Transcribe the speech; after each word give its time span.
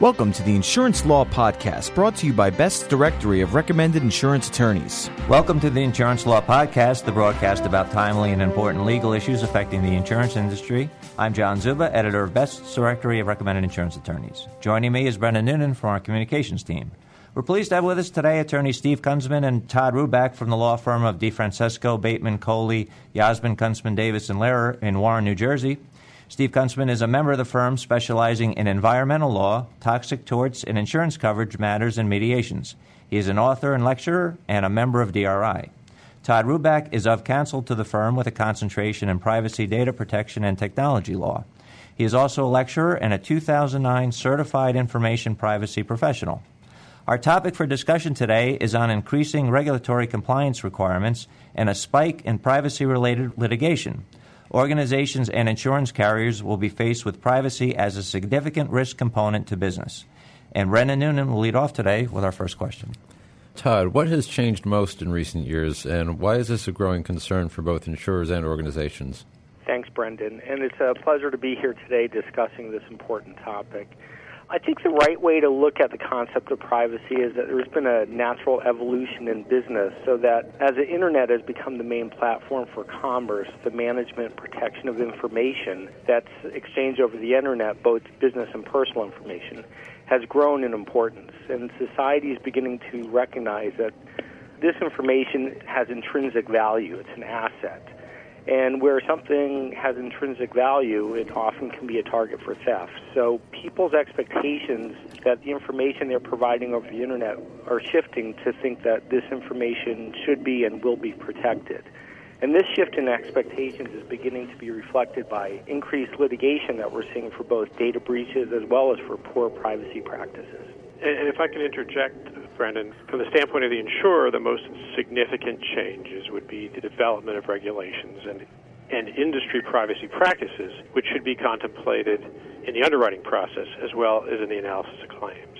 Welcome 0.00 0.32
to 0.32 0.42
the 0.42 0.56
Insurance 0.56 1.06
Law 1.06 1.24
Podcast, 1.24 1.94
brought 1.94 2.16
to 2.16 2.26
you 2.26 2.32
by 2.32 2.50
Best's 2.50 2.84
Directory 2.88 3.42
of 3.42 3.54
Recommended 3.54 4.02
Insurance 4.02 4.48
Attorneys. 4.48 5.08
Welcome 5.28 5.60
to 5.60 5.70
the 5.70 5.84
Insurance 5.84 6.26
Law 6.26 6.40
Podcast, 6.40 7.04
the 7.04 7.12
broadcast 7.12 7.64
about 7.64 7.92
timely 7.92 8.32
and 8.32 8.42
important 8.42 8.86
legal 8.86 9.12
issues 9.12 9.44
affecting 9.44 9.82
the 9.82 9.94
insurance 9.94 10.34
industry. 10.34 10.90
I'm 11.16 11.32
John 11.32 11.60
Zuba, 11.60 11.94
editor 11.94 12.24
of 12.24 12.34
Best's 12.34 12.74
Directory 12.74 13.20
of 13.20 13.28
Recommended 13.28 13.62
Insurance 13.62 13.94
Attorneys. 13.94 14.48
Joining 14.60 14.90
me 14.90 15.06
is 15.06 15.16
Brendan 15.16 15.44
Noonan 15.44 15.74
from 15.74 15.90
our 15.90 16.00
communications 16.00 16.64
team. 16.64 16.90
We're 17.36 17.42
pleased 17.42 17.68
to 17.68 17.76
have 17.76 17.84
with 17.84 18.00
us 18.00 18.10
today 18.10 18.40
attorneys 18.40 18.76
Steve 18.76 19.00
Kunzman 19.00 19.46
and 19.46 19.68
Todd 19.68 19.94
Ruback 19.94 20.34
from 20.34 20.50
the 20.50 20.56
law 20.56 20.74
firm 20.74 21.04
of 21.04 21.20
DeFrancesco, 21.20 22.00
Bateman, 22.00 22.38
Coley, 22.38 22.90
Yospin, 23.14 23.54
Kunzman, 23.56 23.94
Davis, 23.94 24.28
and 24.28 24.40
Lehrer 24.40 24.76
in 24.82 24.98
Warren, 24.98 25.24
New 25.24 25.36
Jersey. 25.36 25.78
Steve 26.34 26.50
Kunzman 26.50 26.90
is 26.90 27.00
a 27.00 27.06
member 27.06 27.30
of 27.30 27.38
the 27.38 27.44
firm 27.44 27.76
specializing 27.76 28.54
in 28.54 28.66
environmental 28.66 29.30
law, 29.30 29.68
toxic 29.78 30.24
torts, 30.24 30.64
and 30.64 30.76
insurance 30.76 31.16
coverage 31.16 31.60
matters 31.60 31.96
and 31.96 32.08
mediations. 32.08 32.74
He 33.08 33.18
is 33.18 33.28
an 33.28 33.38
author 33.38 33.72
and 33.72 33.84
lecturer 33.84 34.36
and 34.48 34.66
a 34.66 34.68
member 34.68 35.00
of 35.00 35.12
DRI. 35.12 35.70
Todd 36.24 36.46
Ruback 36.46 36.92
is 36.92 37.06
of 37.06 37.22
counsel 37.22 37.62
to 37.62 37.76
the 37.76 37.84
firm 37.84 38.16
with 38.16 38.26
a 38.26 38.32
concentration 38.32 39.08
in 39.08 39.20
privacy, 39.20 39.68
data 39.68 39.92
protection, 39.92 40.42
and 40.42 40.58
technology 40.58 41.14
law. 41.14 41.44
He 41.94 42.02
is 42.02 42.14
also 42.14 42.44
a 42.44 42.50
lecturer 42.50 42.94
and 42.94 43.14
a 43.14 43.18
2009 43.18 44.10
certified 44.10 44.74
information 44.74 45.36
privacy 45.36 45.84
professional. 45.84 46.42
Our 47.06 47.16
topic 47.16 47.54
for 47.54 47.64
discussion 47.64 48.12
today 48.12 48.58
is 48.60 48.74
on 48.74 48.90
increasing 48.90 49.50
regulatory 49.50 50.08
compliance 50.08 50.64
requirements 50.64 51.28
and 51.54 51.68
a 51.68 51.76
spike 51.76 52.22
in 52.24 52.40
privacy 52.40 52.84
related 52.84 53.38
litigation 53.38 54.04
organizations 54.54 55.28
and 55.28 55.48
insurance 55.48 55.92
carriers 55.92 56.42
will 56.42 56.56
be 56.56 56.68
faced 56.68 57.04
with 57.04 57.20
privacy 57.20 57.76
as 57.76 57.96
a 57.96 58.02
significant 58.02 58.70
risk 58.70 58.96
component 58.96 59.48
to 59.48 59.56
business. 59.56 60.04
And 60.52 60.70
Brendan 60.70 61.00
Noonan 61.00 61.32
will 61.32 61.40
lead 61.40 61.56
off 61.56 61.72
today 61.72 62.06
with 62.06 62.24
our 62.24 62.32
first 62.32 62.56
question. 62.56 62.94
Todd, 63.56 63.88
what 63.88 64.08
has 64.08 64.26
changed 64.26 64.64
most 64.64 65.02
in 65.02 65.12
recent 65.12 65.46
years, 65.46 65.84
and 65.84 66.18
why 66.18 66.36
is 66.36 66.48
this 66.48 66.66
a 66.66 66.72
growing 66.72 67.02
concern 67.02 67.48
for 67.48 67.62
both 67.62 67.86
insurers 67.86 68.30
and 68.30 68.44
organizations? 68.44 69.24
Thanks, 69.66 69.88
Brendan. 69.88 70.40
And 70.46 70.62
it's 70.62 70.80
a 70.80 70.94
pleasure 71.02 71.30
to 71.30 71.38
be 71.38 71.54
here 71.54 71.74
today 71.74 72.06
discussing 72.06 72.70
this 72.70 72.82
important 72.90 73.36
topic. 73.38 73.88
I 74.50 74.58
think 74.58 74.82
the 74.82 74.90
right 74.90 75.20
way 75.20 75.40
to 75.40 75.48
look 75.48 75.80
at 75.80 75.90
the 75.90 75.98
concept 75.98 76.50
of 76.52 76.60
privacy 76.60 77.16
is 77.16 77.34
that 77.34 77.46
there's 77.46 77.68
been 77.68 77.86
a 77.86 78.04
natural 78.06 78.60
evolution 78.60 79.26
in 79.26 79.42
business 79.44 79.94
so 80.04 80.18
that 80.18 80.54
as 80.60 80.76
the 80.76 80.86
internet 80.86 81.30
has 81.30 81.40
become 81.40 81.78
the 81.78 81.84
main 81.84 82.10
platform 82.10 82.68
for 82.74 82.84
commerce, 82.84 83.48
the 83.64 83.70
management 83.70 84.32
and 84.32 84.36
protection 84.36 84.88
of 84.88 85.00
information 85.00 85.88
that's 86.06 86.28
exchanged 86.44 87.00
over 87.00 87.16
the 87.16 87.34
internet, 87.34 87.82
both 87.82 88.02
business 88.20 88.48
and 88.52 88.66
personal 88.66 89.04
information, 89.04 89.64
has 90.04 90.20
grown 90.28 90.62
in 90.62 90.74
importance. 90.74 91.32
And 91.48 91.70
society 91.78 92.32
is 92.32 92.38
beginning 92.44 92.80
to 92.92 93.08
recognize 93.08 93.72
that 93.78 93.94
this 94.60 94.76
information 94.82 95.58
has 95.66 95.88
intrinsic 95.88 96.48
value, 96.48 96.96
it's 96.98 97.08
an 97.16 97.22
asset. 97.22 97.93
And 98.46 98.82
where 98.82 99.00
something 99.06 99.72
has 99.72 99.96
intrinsic 99.96 100.52
value, 100.54 101.14
it 101.14 101.34
often 101.34 101.70
can 101.70 101.86
be 101.86 101.98
a 101.98 102.02
target 102.02 102.42
for 102.42 102.54
theft. 102.54 102.92
So 103.14 103.40
people's 103.52 103.94
expectations 103.94 104.96
that 105.24 105.42
the 105.42 105.50
information 105.50 106.08
they're 106.08 106.20
providing 106.20 106.74
over 106.74 106.86
the 106.86 107.02
internet 107.02 107.38
are 107.66 107.80
shifting 107.80 108.34
to 108.44 108.52
think 108.52 108.82
that 108.82 109.08
this 109.08 109.24
information 109.30 110.14
should 110.26 110.44
be 110.44 110.64
and 110.64 110.84
will 110.84 110.96
be 110.96 111.12
protected. 111.12 111.84
And 112.42 112.54
this 112.54 112.66
shift 112.76 112.96
in 112.96 113.08
expectations 113.08 113.88
is 113.94 114.02
beginning 114.02 114.48
to 114.48 114.56
be 114.56 114.70
reflected 114.70 115.26
by 115.30 115.62
increased 115.66 116.20
litigation 116.20 116.76
that 116.76 116.92
we're 116.92 117.10
seeing 117.14 117.30
for 117.30 117.44
both 117.44 117.74
data 117.78 118.00
breaches 118.00 118.52
as 118.52 118.68
well 118.68 118.92
as 118.92 118.98
for 119.06 119.16
poor 119.16 119.48
privacy 119.48 120.02
practices. 120.02 120.68
And 121.02 121.28
if 121.28 121.40
I 121.40 121.48
can 121.48 121.62
interject, 121.62 122.33
Brendan, 122.56 122.94
from 123.08 123.18
the 123.18 123.28
standpoint 123.30 123.64
of 123.64 123.70
the 123.70 123.78
insurer, 123.78 124.30
the 124.30 124.40
most 124.40 124.62
significant 124.96 125.60
changes 125.74 126.30
would 126.30 126.48
be 126.48 126.68
the 126.68 126.80
development 126.80 127.36
of 127.38 127.48
regulations 127.48 128.20
and, 128.28 128.46
and 128.90 129.08
industry 129.16 129.62
privacy 129.62 130.08
practices, 130.08 130.72
which 130.92 131.06
should 131.12 131.24
be 131.24 131.34
contemplated 131.34 132.20
in 132.66 132.74
the 132.74 132.82
underwriting 132.82 133.22
process 133.22 133.66
as 133.82 133.90
well 133.94 134.24
as 134.24 134.40
in 134.40 134.48
the 134.48 134.58
analysis 134.58 134.94
of 135.02 135.20
claims. 135.20 135.58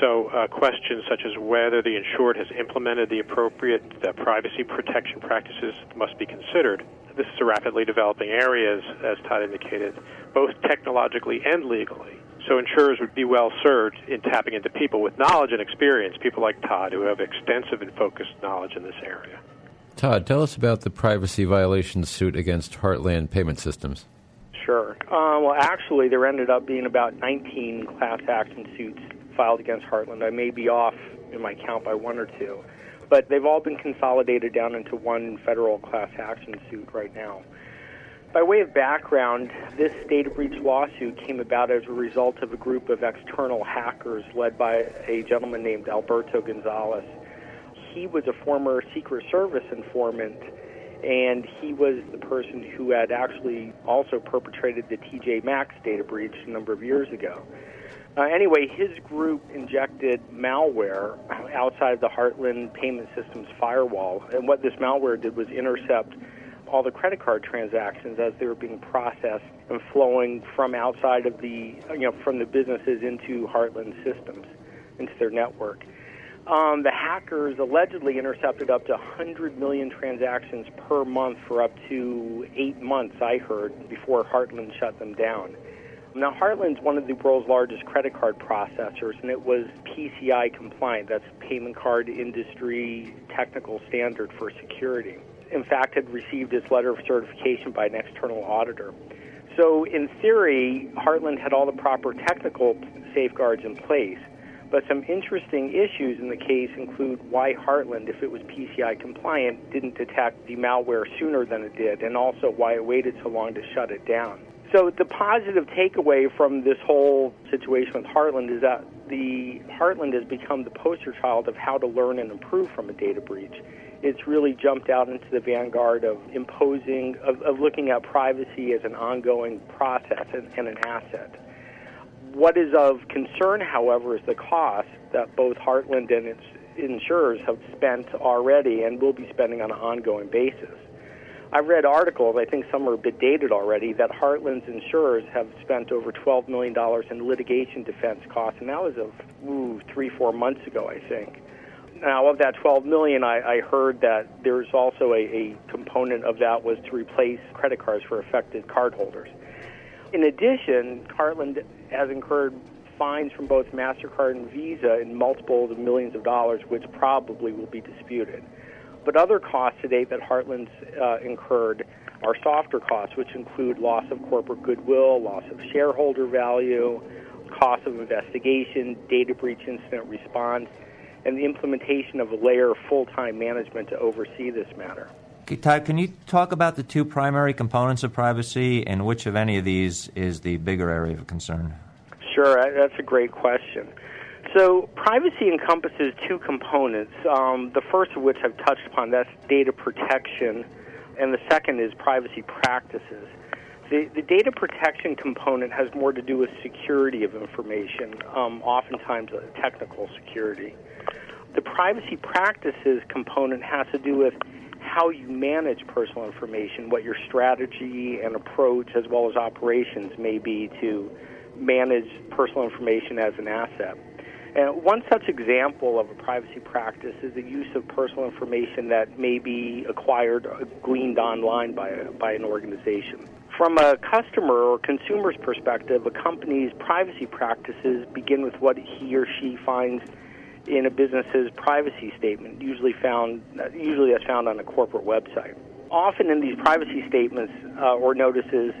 So, 0.00 0.28
uh, 0.28 0.48
questions 0.48 1.04
such 1.08 1.22
as 1.24 1.38
whether 1.38 1.80
the 1.80 1.96
insured 1.96 2.36
has 2.36 2.48
implemented 2.58 3.10
the 3.10 3.20
appropriate 3.20 3.84
uh, 4.02 4.12
privacy 4.12 4.64
protection 4.64 5.20
practices 5.20 5.74
must 5.94 6.18
be 6.18 6.26
considered. 6.26 6.84
This 7.16 7.26
is 7.26 7.40
a 7.40 7.44
rapidly 7.44 7.84
developing 7.84 8.30
area, 8.30 8.76
as, 8.76 8.82
as 9.04 9.16
Todd 9.28 9.42
indicated, 9.42 9.94
both 10.34 10.50
technologically 10.62 11.40
and 11.44 11.66
legally. 11.66 12.18
So 12.46 12.58
insurers 12.58 12.98
would 13.00 13.14
be 13.14 13.24
well 13.24 13.50
served 13.62 13.96
in 14.06 14.20
tapping 14.20 14.54
into 14.54 14.68
people 14.68 15.00
with 15.00 15.18
knowledge 15.18 15.52
and 15.52 15.60
experience, 15.60 16.16
people 16.20 16.42
like 16.42 16.60
Todd 16.62 16.92
who 16.92 17.02
have 17.02 17.20
extensive 17.20 17.80
and 17.80 17.92
focused 17.94 18.32
knowledge 18.42 18.72
in 18.76 18.82
this 18.82 18.94
area. 19.02 19.38
Todd, 19.96 20.26
tell 20.26 20.42
us 20.42 20.56
about 20.56 20.82
the 20.82 20.90
privacy 20.90 21.44
violation 21.44 22.04
suit 22.04 22.36
against 22.36 22.80
Heartland 22.80 23.30
Payment 23.30 23.58
Systems. 23.58 24.04
Sure. 24.64 24.96
Uh, 25.02 25.40
well, 25.40 25.54
actually, 25.56 26.08
there 26.08 26.26
ended 26.26 26.50
up 26.50 26.66
being 26.66 26.86
about 26.86 27.14
19 27.16 27.86
class 27.98 28.20
action 28.28 28.66
suits 28.76 29.00
filed 29.36 29.60
against 29.60 29.86
Heartland. 29.86 30.24
I 30.24 30.30
may 30.30 30.50
be 30.50 30.68
off 30.68 30.94
in 31.32 31.40
my 31.40 31.54
count 31.54 31.84
by 31.84 31.94
one 31.94 32.18
or 32.18 32.26
two, 32.38 32.64
but 33.08 33.28
they've 33.28 33.44
all 33.44 33.60
been 33.60 33.76
consolidated 33.76 34.52
down 34.52 34.74
into 34.74 34.96
one 34.96 35.38
federal 35.44 35.78
class 35.78 36.10
action 36.18 36.54
suit 36.70 36.88
right 36.92 37.14
now. 37.14 37.42
By 38.34 38.42
way 38.42 38.62
of 38.62 38.74
background, 38.74 39.52
this 39.76 39.92
data 40.08 40.28
breach 40.28 40.60
lawsuit 40.60 41.24
came 41.24 41.38
about 41.38 41.70
as 41.70 41.84
a 41.84 41.92
result 41.92 42.42
of 42.42 42.52
a 42.52 42.56
group 42.56 42.88
of 42.88 43.04
external 43.04 43.62
hackers 43.62 44.24
led 44.34 44.58
by 44.58 44.92
a 45.06 45.22
gentleman 45.22 45.62
named 45.62 45.88
Alberto 45.88 46.40
Gonzalez. 46.40 47.04
He 47.92 48.08
was 48.08 48.24
a 48.26 48.32
former 48.44 48.82
Secret 48.92 49.24
Service 49.30 49.62
informant, 49.70 50.42
and 51.04 51.46
he 51.60 51.72
was 51.72 52.02
the 52.10 52.18
person 52.18 52.64
who 52.76 52.90
had 52.90 53.12
actually 53.12 53.72
also 53.86 54.18
perpetrated 54.18 54.88
the 54.88 54.96
TJ 54.96 55.44
Maxx 55.44 55.72
data 55.84 56.02
breach 56.02 56.34
a 56.44 56.50
number 56.50 56.72
of 56.72 56.82
years 56.82 57.08
ago. 57.12 57.40
Uh, 58.16 58.22
anyway, 58.22 58.66
his 58.66 58.90
group 59.04 59.48
injected 59.54 60.20
malware 60.32 61.16
outside 61.54 61.92
of 61.94 62.00
the 62.00 62.08
Heartland 62.08 62.74
Payment 62.74 63.08
Systems 63.14 63.46
firewall, 63.60 64.24
and 64.32 64.48
what 64.48 64.60
this 64.60 64.74
malware 64.80 65.22
did 65.22 65.36
was 65.36 65.46
intercept 65.50 66.14
all 66.74 66.82
the 66.82 66.90
credit 66.90 67.20
card 67.20 67.44
transactions 67.44 68.18
as 68.18 68.32
they 68.40 68.46
were 68.46 68.54
being 68.56 68.80
processed 68.80 69.44
and 69.70 69.80
flowing 69.92 70.42
from 70.56 70.74
outside 70.74 71.24
of 71.24 71.40
the, 71.40 71.72
you 71.92 71.98
know, 71.98 72.12
from 72.24 72.40
the 72.40 72.44
businesses 72.44 73.00
into 73.00 73.46
Heartland 73.46 73.94
systems, 74.02 74.44
into 74.98 75.12
their 75.20 75.30
network. 75.30 75.84
Um, 76.48 76.82
the 76.82 76.90
hackers 76.90 77.60
allegedly 77.60 78.18
intercepted 78.18 78.70
up 78.70 78.86
to 78.86 78.92
100 78.94 79.56
million 79.56 79.88
transactions 79.88 80.66
per 80.76 81.04
month 81.04 81.38
for 81.46 81.62
up 81.62 81.70
to 81.88 82.44
eight 82.56 82.82
months, 82.82 83.14
I 83.22 83.38
heard, 83.38 83.88
before 83.88 84.24
Heartland 84.24 84.76
shut 84.76 84.98
them 84.98 85.14
down. 85.14 85.54
Now, 86.16 86.32
Heartland's 86.32 86.80
one 86.80 86.98
of 86.98 87.06
the 87.06 87.12
world's 87.12 87.48
largest 87.48 87.84
credit 87.84 88.14
card 88.14 88.40
processors, 88.40 89.20
and 89.22 89.30
it 89.30 89.42
was 89.46 89.66
PCI 89.84 90.52
compliant. 90.52 91.08
That's 91.08 91.24
Payment 91.38 91.76
Card 91.76 92.08
Industry 92.08 93.14
Technical 93.28 93.80
Standard 93.88 94.32
for 94.36 94.50
Security 94.60 95.18
in 95.54 95.64
fact, 95.64 95.94
had 95.94 96.10
received 96.10 96.52
its 96.52 96.70
letter 96.70 96.90
of 96.90 96.98
certification 97.06 97.70
by 97.70 97.86
an 97.86 97.94
external 97.94 98.44
auditor. 98.44 98.92
So, 99.56 99.84
in 99.84 100.08
theory, 100.20 100.90
Heartland 100.96 101.38
had 101.38 101.52
all 101.52 101.64
the 101.64 101.72
proper 101.72 102.12
technical 102.12 102.76
safeguards 103.14 103.64
in 103.64 103.76
place. 103.76 104.18
But 104.70 104.82
some 104.88 105.04
interesting 105.04 105.72
issues 105.72 106.18
in 106.18 106.28
the 106.30 106.36
case 106.36 106.70
include 106.76 107.30
why 107.30 107.54
Heartland, 107.54 108.08
if 108.08 108.22
it 108.22 108.32
was 108.32 108.42
PCI 108.42 108.98
compliant, 108.98 109.70
didn't 109.70 109.96
detect 109.96 110.48
the 110.48 110.56
malware 110.56 111.04
sooner 111.18 111.44
than 111.44 111.62
it 111.62 111.76
did, 111.76 112.02
and 112.02 112.16
also 112.16 112.50
why 112.50 112.74
it 112.74 112.84
waited 112.84 113.14
so 113.22 113.28
long 113.28 113.54
to 113.54 113.62
shut 113.72 113.92
it 113.92 114.04
down. 114.04 114.40
So, 114.74 114.90
the 114.90 115.04
positive 115.04 115.66
takeaway 115.66 116.34
from 116.36 116.64
this 116.64 116.78
whole 116.84 117.32
situation 117.50 117.92
with 117.94 118.06
Heartland 118.06 118.50
is 118.50 118.60
that 118.62 118.84
the 119.08 119.60
Heartland 119.70 120.14
has 120.14 120.24
become 120.24 120.64
the 120.64 120.70
poster 120.70 121.12
child 121.20 121.46
of 121.46 121.56
how 121.56 121.78
to 121.78 121.86
learn 121.86 122.18
and 122.18 122.32
improve 122.32 122.70
from 122.70 122.90
a 122.90 122.92
data 122.92 123.20
breach 123.20 123.54
it's 124.04 124.26
really 124.26 124.52
jumped 124.52 124.90
out 124.90 125.08
into 125.08 125.24
the 125.32 125.40
vanguard 125.40 126.04
of 126.04 126.18
imposing, 126.34 127.16
of, 127.24 127.40
of 127.40 127.58
looking 127.58 127.88
at 127.88 128.02
privacy 128.02 128.74
as 128.74 128.84
an 128.84 128.94
ongoing 128.94 129.60
process 129.78 130.26
and, 130.34 130.46
and 130.58 130.68
an 130.68 130.76
asset. 130.86 131.34
What 132.34 132.58
is 132.58 132.74
of 132.74 133.08
concern, 133.08 133.62
however, 133.62 134.14
is 134.14 134.22
the 134.26 134.34
cost 134.34 134.88
that 135.12 135.34
both 135.34 135.56
Heartland 135.56 136.14
and 136.14 136.26
its 136.26 136.42
insurers 136.76 137.40
have 137.46 137.58
spent 137.74 138.12
already 138.14 138.82
and 138.82 139.00
will 139.00 139.14
be 139.14 139.26
spending 139.32 139.62
on 139.62 139.70
an 139.70 139.78
ongoing 139.78 140.28
basis. 140.28 140.76
I've 141.54 141.68
read 141.68 141.84
articles, 141.84 142.34
I 142.36 142.44
think 142.44 142.66
some 142.72 142.88
are 142.88 142.94
a 142.94 142.98
bit 142.98 143.20
dated 143.20 143.52
already, 143.52 143.92
that 143.92 144.10
Heartland's 144.10 144.66
insurers 144.66 145.22
have 145.32 145.46
spent 145.62 145.92
over 145.92 146.10
$12 146.10 146.48
million 146.48 146.74
in 147.08 147.28
litigation 147.28 147.84
defense 147.84 148.18
costs, 148.28 148.58
and 148.58 148.68
that 148.68 148.82
was 148.82 148.96
of 148.96 149.12
ooh, 149.48 149.80
three, 149.92 150.08
four 150.08 150.32
months 150.32 150.66
ago, 150.66 150.88
I 150.88 150.98
think. 151.08 151.40
Now, 152.00 152.26
of 152.26 152.38
that 152.38 152.56
12 152.60 152.84
million, 152.84 153.22
I, 153.22 153.40
I 153.40 153.60
heard 153.60 154.00
that 154.00 154.42
there's 154.42 154.66
also 154.74 155.12
a, 155.12 155.20
a 155.20 155.56
component 155.68 156.24
of 156.24 156.40
that 156.40 156.64
was 156.64 156.76
to 156.86 156.90
replace 156.90 157.38
credit 157.52 157.78
cards 157.78 158.04
for 158.08 158.18
affected 158.18 158.66
cardholders. 158.66 159.28
In 160.12 160.24
addition, 160.24 161.06
Heartland 161.16 161.64
has 161.92 162.10
incurred 162.10 162.52
fines 162.98 163.30
from 163.30 163.46
both 163.46 163.66
MasterCard 163.66 164.32
and 164.32 164.50
Visa 164.50 165.00
in 165.00 165.14
multiples 165.14 165.70
of 165.70 165.78
millions 165.78 166.16
of 166.16 166.24
dollars, 166.24 166.62
which 166.68 166.82
probably 166.98 167.52
will 167.52 167.66
be 167.66 167.80
disputed. 167.80 168.42
But 169.04 169.16
other 169.16 169.38
costs 169.38 169.80
to 169.82 169.88
date 169.88 170.10
that 170.10 170.20
Heartland's 170.20 170.70
uh, 171.00 171.18
incurred 171.18 171.84
are 172.22 172.34
softer 172.42 172.80
costs, 172.80 173.16
which 173.16 173.34
include 173.34 173.78
loss 173.78 174.04
of 174.10 174.20
corporate 174.28 174.62
goodwill, 174.62 175.20
loss 175.20 175.44
of 175.50 175.60
shareholder 175.72 176.26
value, 176.26 177.02
cost 177.50 177.86
of 177.86 178.00
investigation, 178.00 178.96
data 179.08 179.34
breach 179.34 179.60
incident 179.66 180.06
response, 180.06 180.68
and 181.24 181.36
the 181.36 181.44
implementation 181.44 182.20
of 182.20 182.32
a 182.32 182.36
layer 182.36 182.70
of 182.70 182.78
full 182.88 183.06
time 183.06 183.38
management 183.38 183.88
to 183.88 183.98
oversee 183.98 184.50
this 184.50 184.68
matter. 184.76 185.08
Okay, 185.42 185.56
Todd, 185.56 185.84
can 185.84 185.98
you 185.98 186.12
talk 186.26 186.52
about 186.52 186.76
the 186.76 186.82
two 186.82 187.04
primary 187.04 187.52
components 187.52 188.02
of 188.02 188.14
privacy 188.14 188.86
and 188.86 189.04
which 189.04 189.26
of 189.26 189.36
any 189.36 189.58
of 189.58 189.64
these 189.64 190.08
is 190.14 190.40
the 190.40 190.56
bigger 190.56 190.88
area 190.88 191.14
of 191.14 191.26
concern? 191.26 191.74
Sure, 192.34 192.56
that's 192.74 192.98
a 192.98 193.02
great 193.02 193.30
question. 193.30 193.86
So, 194.52 194.88
privacy 194.94 195.48
encompasses 195.48 196.12
two 196.28 196.38
components. 196.38 197.12
Um, 197.28 197.72
the 197.74 197.82
first 197.90 198.12
of 198.12 198.22
which 198.22 198.36
I've 198.44 198.56
touched 198.58 198.86
upon 198.86 199.10
that's 199.10 199.28
data 199.48 199.72
protection, 199.72 200.64
and 201.18 201.32
the 201.32 201.40
second 201.50 201.80
is 201.80 201.92
privacy 201.94 202.42
practices. 202.42 203.28
The, 203.90 204.08
the 204.14 204.22
data 204.22 204.50
protection 204.52 205.16
component 205.16 205.72
has 205.72 205.88
more 205.94 206.12
to 206.12 206.22
do 206.22 206.38
with 206.38 206.50
security 206.62 207.24
of 207.24 207.34
information, 207.34 208.14
um, 208.34 208.62
oftentimes 208.62 209.30
technical 209.60 210.08
security. 210.14 210.74
The 211.54 211.62
privacy 211.62 212.16
practices 212.16 213.02
component 213.08 213.62
has 213.62 213.86
to 213.92 213.98
do 213.98 214.16
with 214.16 214.34
how 214.80 215.10
you 215.10 215.28
manage 215.28 215.86
personal 215.86 216.24
information, 216.24 216.90
what 216.90 217.02
your 217.02 217.16
strategy 217.26 218.20
and 218.22 218.36
approach, 218.36 218.90
as 218.94 219.04
well 219.08 219.28
as 219.28 219.36
operations, 219.36 220.12
may 220.18 220.38
be 220.38 220.70
to 220.80 221.10
manage 221.56 222.08
personal 222.30 222.64
information 222.64 223.18
as 223.18 223.34
an 223.38 223.48
asset. 223.48 223.96
And 224.54 224.84
one 224.84 225.02
such 225.10 225.28
example 225.28 225.98
of 225.98 226.08
a 226.10 226.14
privacy 226.14 226.60
practice 226.60 227.16
is 227.22 227.34
the 227.34 227.42
use 227.42 227.74
of 227.74 227.86
personal 227.88 228.24
information 228.24 228.88
that 228.88 229.18
may 229.18 229.40
be 229.40 229.84
acquired, 229.88 230.46
gleaned 230.82 231.18
online 231.18 231.74
by, 231.74 231.90
by 232.18 232.32
an 232.32 232.44
organization. 232.44 233.28
From 233.58 233.78
a 233.78 233.96
customer 233.96 234.54
or 234.54 234.78
consumer's 234.78 235.36
perspective, 235.36 236.06
a 236.06 236.10
company's 236.10 236.72
privacy 236.78 237.26
practices 237.26 238.06
begin 238.12 238.42
with 238.42 238.60
what 238.60 238.78
he 238.78 239.16
or 239.16 239.26
she 239.40 239.56
finds 239.56 240.04
in 240.66 240.86
a 240.86 240.90
business's 240.90 241.50
privacy 241.56 242.12
statement, 242.16 242.62
usually 242.62 242.92
found 242.92 243.42
usually 243.74 244.12
that's 244.12 244.24
found 244.24 244.48
on 244.48 244.58
a 244.58 244.64
corporate 244.64 245.04
website. 245.04 245.54
Often 245.90 246.30
in 246.30 246.40
these 246.40 246.56
privacy 246.56 247.04
statements 247.08 247.52
uh, 247.78 247.94
or 247.94 248.14
notices, 248.14 248.72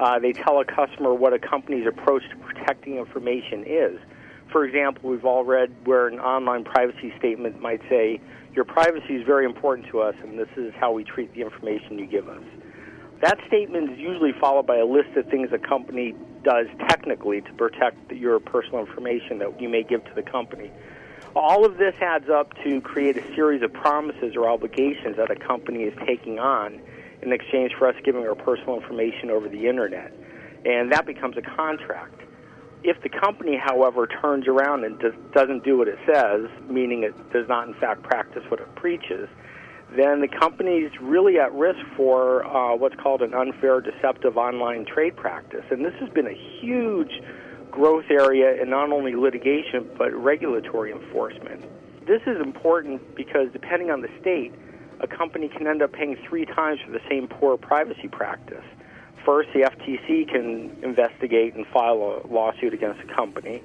uh, 0.00 0.18
they 0.18 0.32
tell 0.32 0.60
a 0.60 0.64
customer 0.64 1.14
what 1.14 1.32
a 1.32 1.38
company's 1.38 1.86
approach 1.86 2.22
to 2.30 2.36
protecting 2.36 2.96
information 2.96 3.64
is. 3.66 3.98
For 4.50 4.64
example, 4.64 5.10
we've 5.10 5.24
all 5.24 5.44
read 5.44 5.70
where 5.84 6.08
an 6.08 6.18
online 6.18 6.64
privacy 6.64 7.12
statement 7.18 7.60
might 7.60 7.80
say, 7.88 8.20
"Your 8.54 8.64
privacy 8.64 9.14
is 9.16 9.22
very 9.24 9.44
important 9.44 9.88
to 9.88 10.00
us, 10.00 10.16
and 10.22 10.38
this 10.38 10.48
is 10.56 10.74
how 10.74 10.92
we 10.92 11.04
treat 11.04 11.32
the 11.34 11.42
information 11.42 11.98
you 11.98 12.06
give 12.06 12.28
us." 12.28 12.42
That 13.20 13.38
statement 13.46 13.92
is 13.92 13.98
usually 13.98 14.32
followed 14.32 14.66
by 14.66 14.78
a 14.78 14.84
list 14.84 15.16
of 15.16 15.26
things 15.26 15.52
a 15.52 15.58
company 15.58 16.14
does 16.42 16.66
technically 16.88 17.42
to 17.42 17.52
protect 17.52 18.10
your 18.12 18.40
personal 18.40 18.80
information 18.80 19.38
that 19.38 19.60
you 19.60 19.68
may 19.68 19.82
give 19.82 20.02
to 20.04 20.14
the 20.14 20.22
company. 20.22 20.70
All 21.36 21.64
of 21.64 21.76
this 21.76 21.94
adds 22.00 22.28
up 22.28 22.54
to 22.64 22.80
create 22.80 23.16
a 23.16 23.34
series 23.34 23.62
of 23.62 23.72
promises 23.72 24.34
or 24.36 24.48
obligations 24.48 25.16
that 25.16 25.30
a 25.30 25.36
company 25.36 25.84
is 25.84 25.94
taking 26.06 26.40
on 26.40 26.80
in 27.22 27.32
exchange 27.32 27.74
for 27.74 27.86
us 27.86 27.94
giving 28.02 28.26
our 28.26 28.34
personal 28.34 28.76
information 28.76 29.30
over 29.30 29.48
the 29.48 29.68
internet. 29.68 30.12
And 30.64 30.90
that 30.92 31.06
becomes 31.06 31.36
a 31.36 31.42
contract. 31.42 32.22
If 32.82 33.02
the 33.02 33.10
company, 33.10 33.56
however, 33.62 34.06
turns 34.06 34.48
around 34.48 34.84
and 34.84 34.98
does, 34.98 35.12
doesn't 35.32 35.64
do 35.64 35.76
what 35.76 35.88
it 35.88 35.98
says, 36.06 36.48
meaning 36.68 37.02
it 37.02 37.14
does 37.32 37.46
not 37.48 37.68
in 37.68 37.74
fact 37.74 38.02
practice 38.02 38.42
what 38.48 38.60
it 38.60 38.74
preaches, 38.74 39.28
then 39.94 40.20
the 40.20 40.28
company 40.28 40.78
is 40.78 40.92
really 41.00 41.38
at 41.38 41.52
risk 41.52 41.80
for 41.96 42.46
uh, 42.46 42.76
what's 42.76 42.94
called 42.96 43.22
an 43.22 43.34
unfair, 43.34 43.80
deceptive 43.80 44.36
online 44.36 44.86
trade 44.86 45.16
practice. 45.16 45.64
And 45.70 45.84
this 45.84 45.94
has 46.00 46.08
been 46.10 46.26
a 46.26 46.60
huge 46.60 47.20
growth 47.70 48.06
area 48.10 48.60
in 48.60 48.70
not 48.70 48.90
only 48.92 49.14
litigation 49.14 49.90
but 49.98 50.14
regulatory 50.14 50.92
enforcement. 50.92 51.64
This 52.06 52.22
is 52.26 52.40
important 52.40 53.14
because 53.14 53.48
depending 53.52 53.90
on 53.90 54.00
the 54.00 54.08
state, 54.20 54.52
a 55.00 55.06
company 55.06 55.48
can 55.48 55.66
end 55.66 55.82
up 55.82 55.92
paying 55.92 56.16
three 56.28 56.44
times 56.44 56.80
for 56.84 56.92
the 56.92 57.00
same 57.08 57.26
poor 57.26 57.56
privacy 57.56 58.08
practice. 58.08 58.64
First, 59.24 59.50
the 59.52 59.60
FTC 59.60 60.28
can 60.28 60.76
investigate 60.82 61.54
and 61.54 61.66
file 61.66 62.22
a 62.24 62.26
lawsuit 62.26 62.72
against 62.72 63.00
a 63.00 63.14
company. 63.14 63.62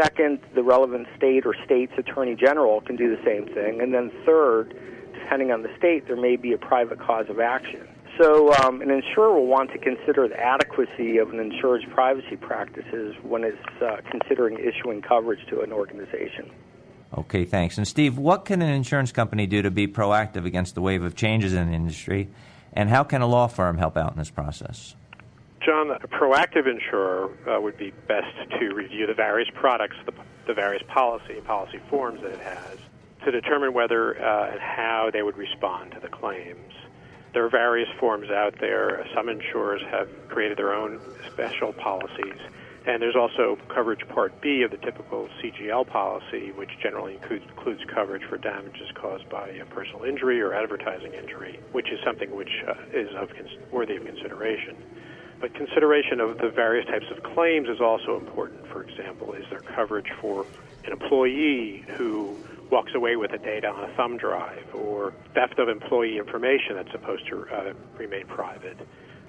Second, 0.00 0.40
the 0.54 0.62
relevant 0.62 1.06
state 1.16 1.46
or 1.46 1.54
state's 1.64 1.92
attorney 1.96 2.34
general 2.34 2.80
can 2.80 2.96
do 2.96 3.14
the 3.14 3.22
same 3.24 3.46
thing. 3.46 3.80
And 3.80 3.94
then 3.94 4.10
third, 4.24 4.76
depending 5.14 5.50
on 5.50 5.62
the 5.62 5.70
state, 5.76 6.06
there 6.06 6.16
may 6.16 6.36
be 6.36 6.52
a 6.52 6.58
private 6.58 7.00
cause 7.00 7.28
of 7.28 7.40
action. 7.40 7.86
So, 8.20 8.52
um, 8.54 8.82
an 8.82 8.90
insurer 8.90 9.32
will 9.32 9.46
want 9.46 9.70
to 9.72 9.78
consider 9.78 10.26
the 10.26 10.38
adequacy 10.38 11.18
of 11.18 11.30
an 11.30 11.38
insurer's 11.38 11.84
privacy 11.90 12.36
practices 12.36 13.14
when 13.22 13.44
it's 13.44 13.82
uh, 13.82 13.98
considering 14.10 14.58
issuing 14.58 15.02
coverage 15.02 15.46
to 15.50 15.60
an 15.60 15.72
organization. 15.72 16.50
Okay, 17.16 17.44
thanks. 17.44 17.78
And 17.78 17.86
Steve, 17.86 18.18
what 18.18 18.44
can 18.44 18.60
an 18.60 18.70
insurance 18.70 19.12
company 19.12 19.46
do 19.46 19.62
to 19.62 19.70
be 19.70 19.86
proactive 19.86 20.44
against 20.44 20.74
the 20.74 20.80
wave 20.80 21.02
of 21.02 21.14
changes 21.14 21.54
in 21.54 21.68
the 21.68 21.74
industry, 21.74 22.28
and 22.72 22.90
how 22.90 23.04
can 23.04 23.22
a 23.22 23.26
law 23.26 23.46
firm 23.46 23.78
help 23.78 23.96
out 23.96 24.12
in 24.12 24.18
this 24.18 24.30
process? 24.30 24.94
John, 25.60 25.90
a 25.90 26.08
proactive 26.08 26.66
insurer 26.66 27.30
uh, 27.46 27.60
would 27.60 27.76
be 27.76 27.92
best 28.06 28.34
to 28.58 28.74
review 28.74 29.06
the 29.06 29.14
various 29.14 29.48
products, 29.54 29.96
the, 30.06 30.12
the 30.46 30.54
various 30.54 30.82
policy 30.88 31.36
and 31.36 31.44
policy 31.44 31.80
forms 31.90 32.22
that 32.22 32.32
it 32.32 32.40
has, 32.40 32.78
to 33.24 33.30
determine 33.30 33.74
whether 33.74 34.20
uh, 34.22 34.50
and 34.50 34.60
how 34.60 35.10
they 35.12 35.22
would 35.22 35.36
respond 35.36 35.92
to 35.92 36.00
the 36.00 36.08
claims. 36.08 36.72
There 37.34 37.44
are 37.44 37.50
various 37.50 37.88
forms 38.00 38.30
out 38.30 38.54
there. 38.60 39.06
Some 39.14 39.28
insurers 39.28 39.82
have 39.90 40.08
created 40.28 40.56
their 40.56 40.72
own 40.72 41.00
special 41.26 41.72
policies. 41.72 42.38
And 42.88 43.02
there's 43.02 43.16
also 43.20 43.60
coverage 43.68 44.00
Part 44.08 44.40
B 44.40 44.62
of 44.64 44.70
the 44.70 44.78
typical 44.78 45.28
CGL 45.44 45.86
policy, 45.92 46.52
which 46.56 46.70
generally 46.82 47.20
includes, 47.20 47.44
coverage 47.94 48.22
for 48.30 48.38
damages 48.38 48.88
caused 48.98 49.28
by 49.28 49.48
a 49.60 49.66
personal 49.66 50.04
injury 50.04 50.40
or 50.40 50.54
advertising 50.54 51.12
injury, 51.12 51.60
which 51.72 51.92
is 51.92 51.98
something 52.02 52.34
which 52.34 52.64
uh, 52.66 52.72
is 52.96 53.08
of 53.20 53.28
cons- 53.36 53.60
worthy 53.70 53.96
of 53.96 54.06
consideration. 54.06 54.72
But 55.38 55.52
consideration 55.52 56.18
of 56.18 56.38
the 56.38 56.48
various 56.48 56.86
types 56.86 57.04
of 57.12 57.22
claims 57.34 57.68
is 57.68 57.80
also 57.80 58.16
important. 58.16 58.64
For 58.72 58.82
example, 58.82 59.34
is 59.34 59.44
there 59.50 59.60
coverage 59.76 60.08
for 60.22 60.46
an 60.84 60.92
employee 60.92 61.84
who 61.98 62.38
walks 62.70 62.92
away 62.94 63.16
with 63.16 63.32
the 63.32 63.38
data 63.38 63.68
on 63.68 63.84
a 63.84 63.92
thumb 63.96 64.16
drive, 64.16 64.64
or 64.74 65.12
theft 65.34 65.58
of 65.58 65.68
employee 65.68 66.16
information 66.16 66.76
that's 66.76 66.92
supposed 66.92 67.28
to 67.28 67.44
uh, 67.52 67.72
remain 67.98 68.26
private. 68.26 68.80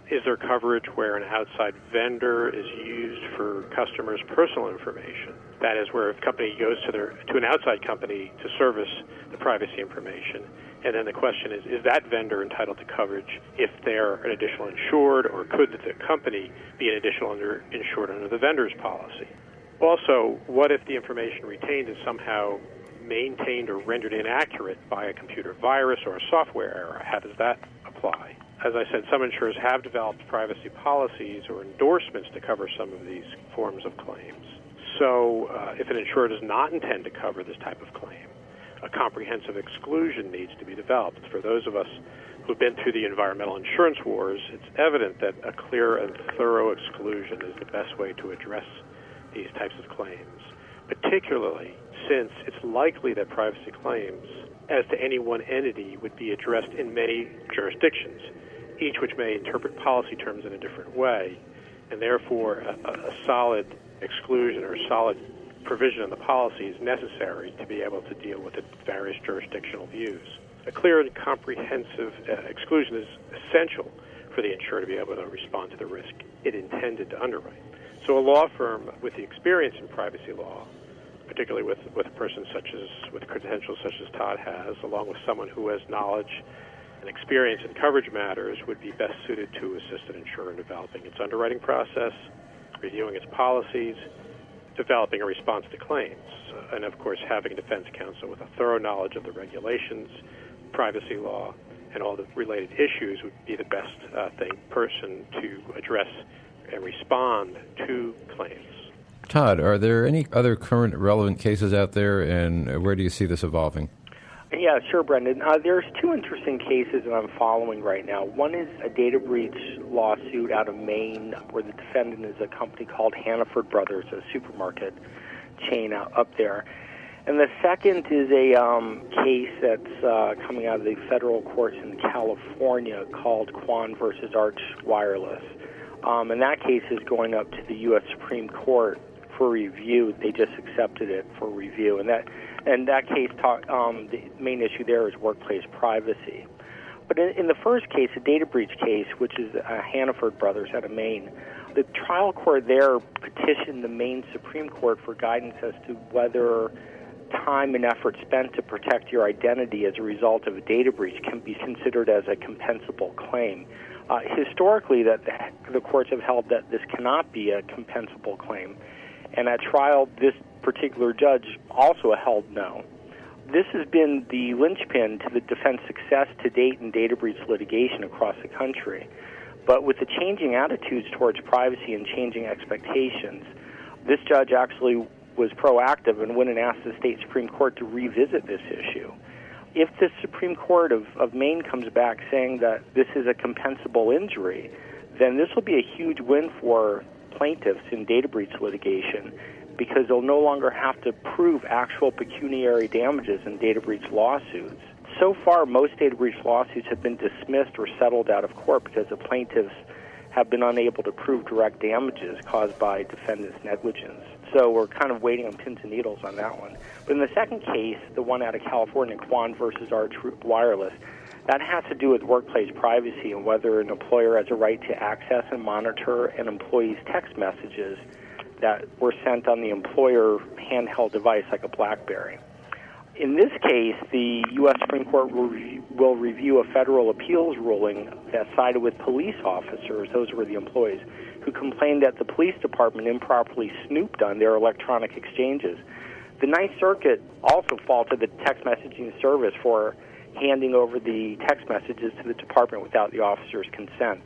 Is 0.09 0.25
there 0.25 0.37
coverage 0.37 0.85
where 0.95 1.17
an 1.17 1.23
outside 1.29 1.75
vendor 1.93 2.49
is 2.49 2.65
used 2.81 3.21
for 3.37 3.69
customers' 3.69 4.19
personal 4.33 4.69
information? 4.69 5.37
That 5.61 5.77
is 5.77 5.85
where 5.93 6.09
a 6.09 6.17
company 6.25 6.57
goes 6.59 6.81
to 6.85 6.91
their 6.91 7.13
to 7.29 7.37
an 7.37 7.45
outside 7.45 7.85
company 7.85 8.33
to 8.41 8.47
service 8.57 8.89
the 9.31 9.37
privacy 9.37 9.77
information. 9.77 10.49
And 10.83 10.95
then 10.95 11.05
the 11.05 11.13
question 11.13 11.51
is, 11.53 11.61
is 11.65 11.83
that 11.85 12.09
vendor 12.09 12.41
entitled 12.41 12.79
to 12.79 12.85
coverage 12.85 13.29
if 13.57 13.69
they're 13.85 14.15
an 14.25 14.31
additional 14.31 14.69
insured, 14.69 15.27
or 15.27 15.45
could 15.45 15.69
the 15.77 15.93
company 16.07 16.49
be 16.79 16.89
an 16.89 16.95
additional 16.95 17.31
under, 17.31 17.61
insured 17.69 18.09
under 18.09 18.29
the 18.29 18.39
vendor's 18.39 18.73
policy? 18.81 19.29
Also, 19.79 20.39
what 20.47 20.71
if 20.71 20.81
the 20.87 20.95
information 20.95 21.45
retained 21.45 21.87
is 21.87 21.97
somehow 22.03 22.57
maintained 23.03 23.69
or 23.69 23.77
rendered 23.77 24.13
inaccurate 24.13 24.77
by 24.89 25.05
a 25.05 25.13
computer 25.13 25.55
virus 25.61 25.99
or 26.05 26.17
a 26.17 26.21
software 26.29 26.75
error. 26.75 27.01
How 27.03 27.19
does 27.19 27.35
that 27.37 27.59
apply? 27.85 28.35
As 28.59 28.75
I 28.75 28.83
said, 28.91 29.03
some 29.09 29.23
insurers 29.23 29.55
have 29.63 29.83
developed 29.83 30.19
privacy 30.27 30.67
policies 30.83 31.43
or 31.49 31.63
endorsements 31.63 32.27
to 32.33 32.41
cover 32.41 32.67
some 32.77 32.91
of 32.91 33.05
these 33.05 33.23
forms 33.55 33.85
of 33.85 33.95
claims. 33.95 34.45
So, 34.99 35.47
uh, 35.47 35.75
if 35.79 35.89
an 35.89 35.95
insurer 35.95 36.27
does 36.27 36.43
not 36.43 36.73
intend 36.73 37.05
to 37.05 37.09
cover 37.09 37.41
this 37.41 37.55
type 37.63 37.81
of 37.81 37.87
claim, 37.93 38.27
a 38.83 38.89
comprehensive 38.89 39.55
exclusion 39.55 40.31
needs 40.31 40.51
to 40.59 40.65
be 40.65 40.75
developed. 40.75 41.19
For 41.31 41.39
those 41.39 41.67
of 41.67 41.77
us 41.77 41.87
who've 42.45 42.59
been 42.59 42.75
through 42.83 42.93
the 42.93 43.05
environmental 43.05 43.55
insurance 43.55 43.97
wars, 44.05 44.41
it's 44.51 44.69
evident 44.77 45.21
that 45.21 45.35
a 45.47 45.53
clear 45.53 45.97
and 45.97 46.11
thorough 46.37 46.71
exclusion 46.71 47.39
is 47.43 47.55
the 47.59 47.71
best 47.71 47.97
way 47.97 48.11
to 48.19 48.31
address 48.31 48.65
these 49.33 49.47
types 49.57 49.75
of 49.79 49.87
claims, 49.95 50.41
particularly 50.87 51.75
since 52.09 52.31
it's 52.47 52.59
likely 52.63 53.13
that 53.13 53.29
privacy 53.29 53.71
claims 53.83 54.25
as 54.69 54.83
to 54.91 55.01
any 55.01 55.19
one 55.19 55.41
entity 55.43 55.97
would 56.01 56.15
be 56.15 56.31
addressed 56.31 56.71
in 56.77 56.93
many 56.93 57.27
jurisdictions, 57.53 58.19
each 58.81 58.99
which 59.01 59.15
may 59.17 59.35
interpret 59.35 59.77
policy 59.77 60.15
terms 60.15 60.45
in 60.45 60.53
a 60.53 60.57
different 60.57 60.95
way, 60.95 61.37
and 61.91 62.01
therefore 62.01 62.59
a, 62.59 62.89
a 62.89 63.13
solid 63.25 63.65
exclusion 64.01 64.63
or 64.63 64.77
solid 64.87 65.17
provision 65.63 66.03
in 66.03 66.09
the 66.09 66.15
policy 66.15 66.65
is 66.65 66.81
necessary 66.81 67.53
to 67.59 67.65
be 67.65 67.81
able 67.81 68.01
to 68.03 68.13
deal 68.15 68.41
with 68.41 68.53
the 68.53 68.63
various 68.85 69.17
jurisdictional 69.25 69.85
views. 69.87 70.25
A 70.67 70.71
clear 70.71 70.99
and 71.01 71.13
comprehensive 71.15 72.13
uh, 72.29 72.33
exclusion 72.47 72.95
is 72.97 73.07
essential 73.29 73.91
for 74.33 74.41
the 74.41 74.53
insurer 74.53 74.81
to 74.81 74.87
be 74.87 74.97
able 74.97 75.15
to 75.15 75.25
respond 75.25 75.71
to 75.71 75.77
the 75.77 75.85
risk 75.85 76.13
it 76.43 76.55
intended 76.55 77.09
to 77.09 77.21
underwrite. 77.21 77.61
So 78.05 78.17
a 78.17 78.21
law 78.21 78.47
firm 78.57 78.89
with 79.01 79.15
the 79.15 79.23
experience 79.23 79.75
in 79.79 79.87
privacy 79.87 80.33
law, 80.33 80.65
particularly 81.27 81.65
with, 81.65 81.79
with 81.95 82.07
a 82.07 82.11
person 82.11 82.45
such 82.53 82.69
as 82.73 83.11
with 83.13 83.27
credentials 83.27 83.77
such 83.83 83.93
as 84.01 84.11
Todd 84.13 84.39
has, 84.39 84.75
along 84.83 85.09
with 85.09 85.17
someone 85.25 85.49
who 85.49 85.67
has 85.69 85.81
knowledge 85.89 86.43
and 86.99 87.09
experience 87.09 87.61
in 87.67 87.73
coverage 87.73 88.11
matters, 88.11 88.57
would 88.67 88.81
be 88.81 88.91
best 88.91 89.13
suited 89.27 89.49
to 89.59 89.75
assist 89.75 90.09
an 90.09 90.15
insurer 90.15 90.51
in 90.51 90.57
developing 90.57 91.05
its 91.05 91.15
underwriting 91.21 91.59
process, 91.59 92.13
reviewing 92.81 93.15
its 93.15 93.25
policies, 93.31 93.95
developing 94.75 95.21
a 95.21 95.25
response 95.25 95.65
to 95.71 95.77
claims, 95.77 96.15
and 96.73 96.83
of 96.83 96.97
course 96.99 97.19
having 97.27 97.51
a 97.51 97.55
defense 97.55 97.85
counsel 97.93 98.29
with 98.29 98.41
a 98.41 98.47
thorough 98.57 98.77
knowledge 98.77 99.15
of 99.15 99.23
the 99.23 99.31
regulations, 99.31 100.09
privacy 100.71 101.17
law, 101.17 101.53
and 101.93 102.03
all 102.03 102.15
the 102.15 102.25
related 102.35 102.71
issues 102.73 103.21
would 103.23 103.33
be 103.45 103.55
the 103.55 103.63
best 103.65 104.15
uh, 104.15 104.29
thing 104.37 104.51
person 104.69 105.25
to 105.41 105.61
address 105.75 106.07
and 106.71 106.83
respond 106.83 107.57
to 107.77 108.13
claims. 108.35 108.65
Todd, 109.27 109.59
are 109.59 109.77
there 109.77 110.05
any 110.07 110.25
other 110.33 110.55
current 110.55 110.95
relevant 110.95 111.39
cases 111.39 111.73
out 111.73 111.91
there, 111.91 112.21
and 112.21 112.83
where 112.83 112.95
do 112.95 113.03
you 113.03 113.09
see 113.09 113.25
this 113.25 113.43
evolving? 113.43 113.89
Yeah, 114.51 114.79
sure, 114.89 115.03
Brendan. 115.03 115.43
Uh, 115.43 115.59
there's 115.63 115.85
two 116.01 116.11
interesting 116.11 116.57
cases 116.57 117.03
that 117.05 117.13
I'm 117.13 117.29
following 117.37 117.83
right 117.83 118.03
now. 118.03 118.25
One 118.25 118.55
is 118.55 118.67
a 118.83 118.89
data 118.89 119.19
breach 119.19 119.53
lawsuit 119.91 120.51
out 120.51 120.67
of 120.67 120.75
Maine, 120.75 121.35
where 121.51 121.61
the 121.61 121.73
defendant 121.73 122.25
is 122.25 122.35
a 122.41 122.47
company 122.47 122.85
called 122.85 123.13
Hannaford 123.13 123.69
Brothers, 123.69 124.05
a 124.11 124.21
supermarket 124.33 124.95
chain 125.69 125.93
out, 125.93 126.17
up 126.17 126.35
there. 126.37 126.65
And 127.27 127.39
the 127.39 127.45
second 127.61 128.07
is 128.09 128.31
a 128.31 128.55
um, 128.55 129.03
case 129.23 129.51
that's 129.61 130.03
uh, 130.03 130.33
coming 130.47 130.65
out 130.65 130.79
of 130.79 130.83
the 130.83 130.95
federal 131.07 131.43
courts 131.43 131.77
in 131.83 131.99
California 131.99 133.05
called 133.21 133.53
Quon 133.53 133.95
versus 133.95 134.31
Arch 134.35 134.59
Wireless. 134.83 135.43
Um, 136.03 136.31
and 136.31 136.41
that 136.41 136.59
case 136.59 136.83
is 136.89 136.97
going 137.07 137.35
up 137.35 137.51
to 137.51 137.61
the 137.67 137.75
U.S. 137.75 138.01
Supreme 138.09 138.49
Court 138.49 138.99
for 139.37 139.47
review. 139.47 140.15
They 140.19 140.31
just 140.31 140.53
accepted 140.57 141.11
it 141.11 141.27
for 141.37 141.47
review, 141.47 141.99
and 141.99 142.09
that 142.09 142.27
and 142.69 142.87
that 142.87 143.07
case 143.07 143.31
talk, 143.41 143.67
um, 143.69 144.07
the 144.11 144.21
main 144.39 144.61
issue 144.61 144.83
there 144.85 145.07
is 145.07 145.15
workplace 145.15 145.63
privacy. 145.71 146.45
But 147.07 147.17
in, 147.17 147.29
in 147.29 147.47
the 147.47 147.55
first 147.55 147.89
case, 147.89 148.09
a 148.15 148.19
data 148.19 148.45
breach 148.45 148.71
case, 148.79 149.07
which 149.17 149.39
is 149.39 149.53
uh, 149.55 149.81
Hannaford 149.81 150.37
Brothers 150.37 150.69
out 150.75 150.85
of 150.85 150.91
Maine, 150.91 151.31
the 151.75 151.83
trial 152.05 152.31
court 152.31 152.67
there 152.67 152.99
petitioned 152.99 153.83
the 153.83 153.87
Maine 153.87 154.23
Supreme 154.31 154.69
Court 154.69 154.99
for 155.03 155.15
guidance 155.15 155.55
as 155.63 155.73
to 155.87 155.93
whether 156.11 156.71
time 157.31 157.73
and 157.73 157.85
effort 157.85 158.15
spent 158.21 158.53
to 158.53 158.61
protect 158.61 159.11
your 159.11 159.25
identity 159.25 159.85
as 159.85 159.93
a 159.97 160.01
result 160.01 160.47
of 160.47 160.57
a 160.57 160.61
data 160.61 160.91
breach 160.91 161.21
can 161.23 161.39
be 161.39 161.55
considered 161.55 162.09
as 162.09 162.23
a 162.27 162.35
compensable 162.35 163.15
claim. 163.15 163.65
Uh, 164.09 164.19
historically, 164.35 165.03
that 165.03 165.25
the, 165.25 165.71
the 165.73 165.81
courts 165.81 166.09
have 166.09 166.21
held 166.21 166.49
that 166.49 166.69
this 166.71 166.81
cannot 166.95 167.31
be 167.31 167.51
a 167.51 167.61
compensable 167.63 168.37
claim, 168.37 168.75
and 169.33 169.47
at 169.47 169.59
trial, 169.61 170.09
this 170.19 170.33
particular 170.71 171.13
judge 171.13 171.57
also 171.71 172.13
held 172.13 172.47
no. 172.51 172.83
This 173.51 173.65
has 173.73 173.87
been 173.87 174.23
the 174.29 174.53
linchpin 174.53 175.17
to 175.19 175.29
the 175.33 175.41
defense 175.41 175.81
success 175.87 176.27
to 176.43 176.49
date 176.51 176.79
in 176.79 176.91
data 176.91 177.15
breach 177.15 177.39
litigation 177.47 178.03
across 178.03 178.35
the 178.43 178.49
country. 178.49 179.09
But 179.65 179.83
with 179.83 179.97
the 179.97 180.05
changing 180.05 180.53
attitudes 180.53 181.07
towards 181.11 181.39
privacy 181.41 181.95
and 181.95 182.05
changing 182.05 182.45
expectations, 182.45 183.43
this 184.05 184.19
judge 184.27 184.51
actually 184.51 185.07
was 185.35 185.49
proactive 185.53 186.21
and 186.21 186.35
went 186.35 186.51
and 186.51 186.59
asked 186.59 186.83
the 186.85 186.95
state 186.99 187.17
Supreme 187.21 187.49
Court 187.49 187.75
to 187.77 187.85
revisit 187.85 188.45
this 188.45 188.61
issue. 188.69 189.11
If 189.73 189.89
the 189.99 190.09
Supreme 190.21 190.55
Court 190.55 190.91
of, 190.91 191.07
of 191.17 191.33
Maine 191.33 191.63
comes 191.63 191.89
back 191.91 192.19
saying 192.29 192.59
that 192.59 192.83
this 192.93 193.07
is 193.15 193.25
a 193.25 193.33
compensable 193.33 194.15
injury, 194.15 194.69
then 195.17 195.37
this 195.37 195.49
will 195.55 195.63
be 195.63 195.79
a 195.79 195.97
huge 195.97 196.19
win 196.19 196.51
for 196.61 197.03
plaintiffs 197.31 197.85
in 197.91 198.05
data 198.05 198.27
breach 198.27 198.51
litigation 198.61 199.33
because 199.79 200.09
they'll 200.09 200.21
no 200.21 200.39
longer 200.39 200.69
have 200.69 201.01
to 201.01 201.13
prove 201.13 201.63
actual 201.65 202.11
pecuniary 202.11 202.89
damages 202.89 203.39
in 203.45 203.57
data 203.57 203.79
breach 203.79 204.03
lawsuits. 204.11 204.81
So 205.19 205.35
far, 205.45 205.65
most 205.65 205.97
data 205.97 206.15
breach 206.15 206.35
lawsuits 206.43 206.87
have 206.89 207.01
been 207.01 207.15
dismissed 207.15 207.79
or 207.79 207.87
settled 207.97 208.29
out 208.29 208.43
of 208.43 208.53
court 208.57 208.83
because 208.83 209.07
the 209.07 209.15
plaintiffs 209.15 209.73
have 210.31 210.49
been 210.49 210.61
unable 210.61 211.01
to 211.03 211.13
prove 211.13 211.45
direct 211.45 211.81
damages 211.81 212.37
caused 212.45 212.77
by 212.77 213.03
defendants' 213.03 213.57
negligence. 213.63 214.21
So 214.53 214.69
we're 214.69 214.87
kind 214.87 215.11
of 215.11 215.23
waiting 215.23 215.47
on 215.47 215.53
pins 215.53 215.79
and 215.81 215.91
needles 215.91 216.19
on 216.23 216.35
that 216.35 216.59
one. 216.59 216.77
But 217.05 217.13
in 217.13 217.19
the 217.19 217.29
second 217.33 217.63
case, 217.63 217.97
the 218.15 218.21
one 218.21 218.43
out 218.43 218.55
of 218.55 218.61
California, 218.61 219.15
Quon 219.15 219.55
versus 219.55 219.91
Arch 219.93 220.13
Wireless, 220.43 220.93
that 221.47 221.61
has 221.61 221.85
to 221.85 221.95
do 221.95 222.09
with 222.09 222.21
workplace 222.21 222.69
privacy 222.75 223.31
and 223.31 223.45
whether 223.45 223.79
an 223.79 223.89
employer 223.89 224.37
has 224.37 224.47
a 224.51 224.55
right 224.55 224.81
to 224.81 225.01
access 225.01 225.45
and 225.51 225.63
monitor 225.63 226.25
an 226.25 226.47
employee's 226.47 226.97
text 227.07 227.37
messages 227.37 227.97
that 228.61 228.85
were 228.99 229.13
sent 229.23 229.47
on 229.47 229.61
the 229.61 229.69
employer 229.69 230.39
handheld 230.71 231.11
device 231.11 231.43
like 231.51 231.63
a 231.63 231.67
BlackBerry. 231.67 232.39
In 233.15 233.35
this 233.35 233.51
case, 233.61 233.95
the 234.13 234.45
U.S. 234.53 234.75
Supreme 234.79 235.03
Court 235.03 235.33
will, 235.33 235.49
re- 235.49 235.81
will 235.97 236.15
review 236.15 236.59
a 236.59 236.63
federal 236.71 237.09
appeals 237.09 237.57
ruling 237.57 238.09
that 238.31 238.47
sided 238.55 238.79
with 238.79 238.97
police 238.99 239.35
officers, 239.43 240.07
those 240.13 240.31
were 240.31 240.45
the 240.45 240.53
employees, 240.53 241.01
who 241.43 241.51
complained 241.51 242.01
that 242.03 242.17
the 242.17 242.23
police 242.23 242.55
department 242.61 243.07
improperly 243.07 243.71
snooped 243.87 244.21
on 244.21 244.39
their 244.39 244.55
electronic 244.55 245.17
exchanges. 245.17 245.77
The 246.39 246.47
Ninth 246.47 246.71
Circuit 246.79 247.21
also 247.43 247.77
faulted 247.85 248.21
the 248.21 248.27
text 248.45 248.63
messaging 248.63 249.11
service 249.21 249.53
for 249.61 249.97
handing 250.39 250.73
over 250.73 250.97
the 250.97 251.35
text 251.47 251.67
messages 251.67 252.13
to 252.21 252.27
the 252.27 252.33
department 252.35 252.83
without 252.83 253.11
the 253.11 253.19
officer's 253.19 253.67
consent. 253.73 254.25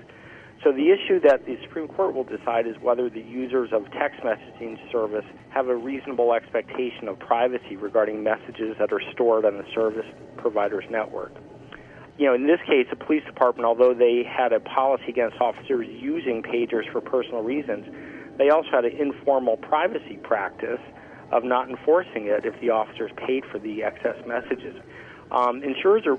So 0.64 0.72
the 0.72 0.92
issue 0.92 1.20
that 1.28 1.46
the 1.46 1.58
Supreme 1.64 1.90
Court 1.90 2.16
will 2.16 2.24
decide 2.24 2.68
is 2.68 2.76
whether 2.82 3.10
the 3.10 3.20
users 3.20 3.72
of 3.74 3.84
text 3.92 4.22
messaging 4.24 4.78
service 4.92 5.26
have 5.50 5.68
a 5.68 5.76
reasonable 5.76 6.34
expectation 6.34 7.10
of 7.10 7.20
privacy 7.20 7.76
regarding 7.76 8.24
messages 8.24 8.78
that 8.80 8.94
are 8.94 9.02
stored 9.12 9.44
on 9.44 9.58
the 9.58 9.66
service 9.76 10.06
provider's 10.38 10.86
network. 10.90 11.34
You 12.18 12.28
know, 12.28 12.34
in 12.34 12.48
this 12.48 12.60
case, 12.66 12.88
the 12.90 12.96
police 12.96 13.24
department, 13.26 13.66
although 13.66 13.94
they 13.94 14.24
had 14.24 14.54
a 14.54 14.62
policy 14.62 15.10
against 15.10 15.36
officers 15.42 15.86
using 15.90 16.42
pagers 16.42 16.90
for 16.94 17.02
personal 17.02 17.42
reasons, 17.42 17.86
they 18.38 18.50
also 18.50 18.70
had 18.72 18.86
an 18.86 18.96
informal 18.96 19.58
privacy 19.58 20.18
practice 20.24 20.80
of 21.32 21.44
not 21.44 21.70
enforcing 21.70 22.28
it 22.28 22.46
if 22.46 22.60
the 22.62 22.70
officers 22.70 23.12
paid 23.18 23.44
for 23.52 23.60
the 23.60 23.84
excess 23.84 24.16
messages. 24.26 24.78
Um, 25.32 25.64
insurers 25.64 26.04
are 26.06 26.18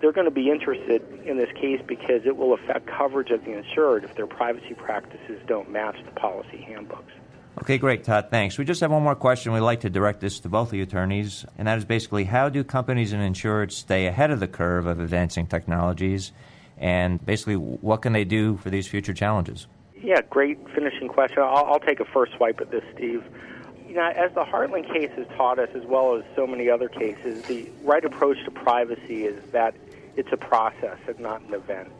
they're 0.00 0.12
going 0.12 0.26
to 0.26 0.30
be 0.30 0.50
interested 0.50 1.02
in 1.24 1.36
this 1.36 1.50
case 1.54 1.80
because 1.86 2.22
it 2.24 2.36
will 2.36 2.54
affect 2.54 2.86
coverage 2.86 3.30
of 3.30 3.44
the 3.44 3.52
insured 3.52 4.04
if 4.04 4.14
their 4.14 4.26
privacy 4.26 4.74
practices 4.74 5.40
don't 5.46 5.70
match 5.70 5.96
the 6.04 6.12
policy 6.12 6.58
handbooks. 6.58 7.12
Okay, 7.60 7.78
great, 7.78 8.04
Todd. 8.04 8.28
Thanks. 8.30 8.56
We 8.58 8.64
just 8.64 8.80
have 8.80 8.90
one 8.90 9.02
more 9.02 9.16
question. 9.16 9.52
We'd 9.52 9.60
like 9.60 9.80
to 9.80 9.90
direct 9.90 10.20
this 10.20 10.40
to 10.40 10.48
both 10.48 10.68
of 10.68 10.74
you 10.74 10.84
attorneys, 10.84 11.44
and 11.58 11.66
that 11.68 11.78
is 11.78 11.84
basically 11.84 12.24
how 12.24 12.48
do 12.48 12.64
companies 12.64 13.12
and 13.12 13.22
insureds 13.22 13.72
stay 13.72 14.06
ahead 14.06 14.30
of 14.30 14.40
the 14.40 14.48
curve 14.48 14.86
of 14.86 15.00
advancing 15.00 15.46
technologies, 15.46 16.32
and 16.78 17.24
basically 17.24 17.56
what 17.56 18.02
can 18.02 18.12
they 18.12 18.24
do 18.24 18.56
for 18.58 18.70
these 18.70 18.86
future 18.86 19.12
challenges? 19.12 19.66
Yeah, 20.00 20.20
great 20.30 20.58
finishing 20.74 21.08
question. 21.08 21.42
I'll, 21.42 21.66
I'll 21.66 21.80
take 21.80 22.00
a 22.00 22.06
first 22.06 22.32
swipe 22.36 22.60
at 22.60 22.70
this, 22.70 22.84
Steve 22.94 23.22
you 23.90 23.96
know, 23.96 24.08
as 24.16 24.30
the 24.36 24.44
Heartland 24.44 24.86
case 24.86 25.10
has 25.16 25.26
taught 25.36 25.58
us, 25.58 25.68
as 25.74 25.82
well 25.84 26.16
as 26.16 26.22
so 26.36 26.46
many 26.46 26.70
other 26.70 26.88
cases, 26.88 27.42
the 27.48 27.66
right 27.82 28.04
approach 28.04 28.36
to 28.44 28.52
privacy 28.52 29.24
is 29.24 29.42
that 29.52 29.74
it's 30.16 30.28
a 30.30 30.36
process 30.36 30.98
and 31.08 31.18
not 31.18 31.42
an 31.42 31.54
event. 31.54 31.90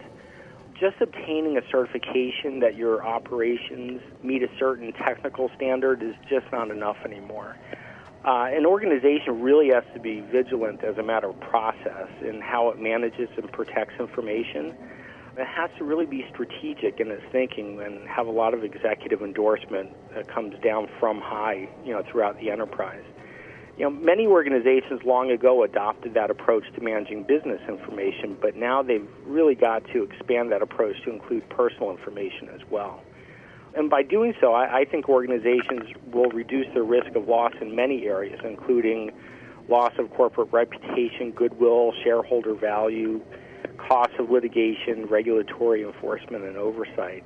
Just 0.78 1.00
obtaining 1.00 1.58
a 1.58 1.62
certification 1.68 2.60
that 2.60 2.76
your 2.76 3.04
operations 3.04 4.00
meet 4.22 4.44
a 4.44 4.48
certain 4.56 4.92
technical 4.92 5.50
standard 5.56 6.00
is 6.00 6.14
just 6.28 6.46
not 6.52 6.70
enough 6.70 6.96
anymore. 7.04 7.56
Uh, 8.24 8.46
an 8.54 8.66
organization 8.66 9.42
really 9.42 9.70
has 9.74 9.82
to 9.92 9.98
be 9.98 10.20
vigilant 10.20 10.84
as 10.84 10.96
a 10.96 11.02
matter 11.02 11.30
of 11.30 11.40
process 11.40 12.08
in 12.20 12.40
how 12.40 12.68
it 12.68 12.78
manages 12.78 13.28
and 13.36 13.50
protects 13.50 13.94
information 13.98 14.76
it 15.40 15.46
has 15.46 15.70
to 15.78 15.84
really 15.84 16.04
be 16.04 16.26
strategic 16.32 17.00
in 17.00 17.10
its 17.10 17.22
thinking 17.32 17.80
and 17.80 18.06
have 18.06 18.26
a 18.26 18.30
lot 18.30 18.52
of 18.52 18.62
executive 18.62 19.22
endorsement 19.22 19.88
that 20.14 20.28
comes 20.28 20.54
down 20.62 20.86
from 21.00 21.18
high, 21.20 21.66
you 21.84 21.92
know, 21.92 22.02
throughout 22.10 22.38
the 22.38 22.50
enterprise. 22.50 23.02
You 23.78 23.84
know, 23.84 23.90
many 23.90 24.26
organizations 24.26 25.00
long 25.06 25.30
ago 25.30 25.62
adopted 25.62 26.12
that 26.12 26.30
approach 26.30 26.64
to 26.74 26.82
managing 26.82 27.22
business 27.22 27.60
information, 27.66 28.36
but 28.38 28.54
now 28.54 28.82
they've 28.82 29.08
really 29.24 29.54
got 29.54 29.82
to 29.94 30.02
expand 30.02 30.52
that 30.52 30.60
approach 30.60 30.96
to 31.04 31.10
include 31.10 31.48
personal 31.48 31.90
information 31.90 32.50
as 32.54 32.60
well. 32.70 33.00
And 33.74 33.88
by 33.88 34.02
doing 34.02 34.34
so, 34.42 34.52
I, 34.52 34.80
I 34.80 34.84
think 34.84 35.08
organizations 35.08 35.88
will 36.12 36.28
reduce 36.30 36.66
their 36.74 36.84
risk 36.84 37.16
of 37.16 37.26
loss 37.26 37.52
in 37.62 37.74
many 37.74 38.04
areas, 38.04 38.40
including 38.44 39.12
loss 39.70 39.92
of 39.98 40.10
corporate 40.10 40.52
reputation, 40.52 41.30
goodwill, 41.30 41.92
shareholder 42.04 42.54
value, 42.54 43.22
costs 43.76 44.16
of 44.18 44.30
litigation, 44.30 45.06
regulatory 45.06 45.82
enforcement, 45.82 46.44
and 46.44 46.56
oversight. 46.56 47.24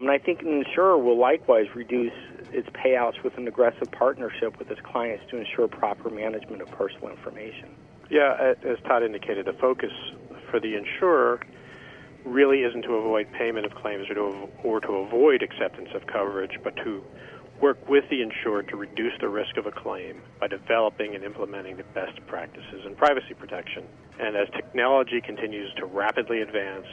And 0.00 0.10
I 0.10 0.18
think 0.18 0.42
an 0.42 0.62
insurer 0.64 0.98
will 0.98 1.18
likewise 1.18 1.66
reduce 1.74 2.12
its 2.52 2.68
payouts 2.70 3.22
with 3.24 3.36
an 3.38 3.48
aggressive 3.48 3.90
partnership 3.90 4.58
with 4.58 4.70
its 4.70 4.80
clients 4.80 5.24
to 5.30 5.38
ensure 5.38 5.68
proper 5.68 6.10
management 6.10 6.62
of 6.62 6.70
personal 6.72 7.08
information. 7.08 7.70
Yeah, 8.10 8.54
as 8.64 8.78
Todd 8.86 9.02
indicated, 9.02 9.46
the 9.46 9.56
focus 9.60 9.90
for 10.50 10.60
the 10.60 10.76
insurer 10.76 11.40
really 12.24 12.60
isn't 12.60 12.82
to 12.82 12.94
avoid 12.94 13.26
payment 13.32 13.66
of 13.66 13.74
claims 13.74 14.08
or 14.10 14.14
to, 14.14 14.48
or 14.62 14.80
to 14.80 14.92
avoid 14.92 15.42
acceptance 15.42 15.88
of 15.94 16.06
coverage, 16.06 16.58
but 16.62 16.76
to 16.76 17.02
work 17.60 17.88
with 17.88 18.04
the 18.10 18.20
insured 18.22 18.68
to 18.68 18.76
reduce 18.76 19.12
the 19.20 19.28
risk 19.28 19.56
of 19.56 19.66
a 19.66 19.70
claim 19.70 20.20
by 20.40 20.48
developing 20.48 21.14
and 21.14 21.24
implementing 21.24 21.76
the 21.76 21.84
best 21.94 22.24
practices 22.26 22.84
in 22.86 22.94
privacy 22.94 23.34
protection. 23.34 23.84
And 24.18 24.36
as 24.36 24.48
technology 24.50 25.20
continues 25.20 25.72
to 25.74 25.86
rapidly 25.86 26.40
advance, 26.40 26.86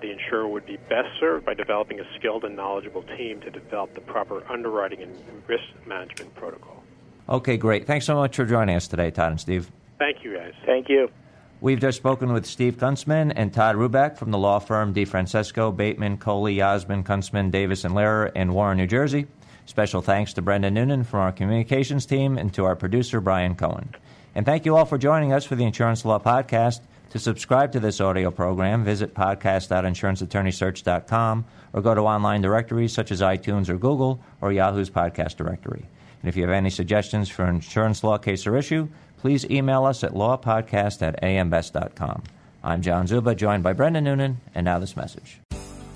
the 0.00 0.12
insurer 0.12 0.48
would 0.48 0.66
be 0.66 0.76
best 0.88 1.08
served 1.18 1.44
by 1.44 1.54
developing 1.54 2.00
a 2.00 2.04
skilled 2.18 2.44
and 2.44 2.56
knowledgeable 2.56 3.02
team 3.02 3.40
to 3.40 3.50
develop 3.50 3.94
the 3.94 4.00
proper 4.00 4.42
underwriting 4.50 5.02
and 5.02 5.12
risk 5.46 5.64
management 5.86 6.34
protocol. 6.36 6.82
Okay, 7.28 7.56
great. 7.56 7.86
Thanks 7.86 8.06
so 8.06 8.14
much 8.14 8.36
for 8.36 8.44
joining 8.44 8.76
us 8.76 8.88
today, 8.88 9.10
Todd 9.10 9.32
and 9.32 9.40
Steve. 9.40 9.70
Thank 9.98 10.24
you, 10.24 10.36
guys. 10.36 10.54
Thank 10.64 10.88
you. 10.88 11.08
We've 11.60 11.80
just 11.80 11.98
spoken 11.98 12.32
with 12.32 12.46
Steve 12.46 12.76
Kunzman 12.76 13.32
and 13.34 13.52
Todd 13.52 13.74
Ruback 13.74 14.16
from 14.16 14.30
the 14.30 14.38
law 14.38 14.60
firm 14.60 14.94
DeFrancesco, 14.94 15.76
Bateman, 15.76 16.18
Coley, 16.18 16.56
Yospin, 16.56 17.02
Kunzman, 17.02 17.50
Davis, 17.50 17.84
and 17.84 17.94
Lehrer 17.94 18.30
in 18.36 18.52
Warren, 18.52 18.78
New 18.78 18.86
Jersey. 18.86 19.26
Special 19.68 20.00
thanks 20.00 20.32
to 20.32 20.40
Brendan 20.40 20.72
Noonan 20.72 21.04
from 21.04 21.20
our 21.20 21.30
communications 21.30 22.06
team 22.06 22.38
and 22.38 22.54
to 22.54 22.64
our 22.64 22.74
producer, 22.74 23.20
Brian 23.20 23.54
Cohen. 23.54 23.94
And 24.34 24.46
thank 24.46 24.64
you 24.64 24.74
all 24.74 24.86
for 24.86 24.96
joining 24.96 25.34
us 25.34 25.44
for 25.44 25.56
the 25.56 25.66
Insurance 25.66 26.06
Law 26.06 26.18
Podcast. 26.18 26.80
To 27.10 27.18
subscribe 27.18 27.72
to 27.72 27.80
this 27.80 28.00
audio 28.00 28.30
program, 28.30 28.82
visit 28.82 29.12
podcast.insuranceattorneysearch.com 29.12 31.44
or 31.74 31.82
go 31.82 31.94
to 31.94 32.00
online 32.00 32.40
directories 32.40 32.94
such 32.94 33.12
as 33.12 33.20
iTunes 33.20 33.68
or 33.68 33.76
Google 33.76 34.22
or 34.40 34.52
Yahoo's 34.52 34.88
podcast 34.88 35.36
directory. 35.36 35.84
And 36.22 36.30
if 36.30 36.36
you 36.36 36.44
have 36.44 36.50
any 36.50 36.70
suggestions 36.70 37.28
for 37.28 37.44
an 37.44 37.56
insurance 37.56 38.02
law 38.02 38.16
case 38.16 38.46
or 38.46 38.56
issue, 38.56 38.88
please 39.18 39.44
email 39.50 39.84
us 39.84 40.02
at 40.02 40.12
lawpodcast 40.12 41.02
at 41.02 41.22
ambest.com. 41.22 42.22
I'm 42.64 42.80
John 42.80 43.06
Zuba, 43.06 43.34
joined 43.34 43.64
by 43.64 43.74
Brendan 43.74 44.04
Noonan, 44.04 44.40
and 44.54 44.64
now 44.64 44.78
this 44.78 44.96
message. 44.96 45.40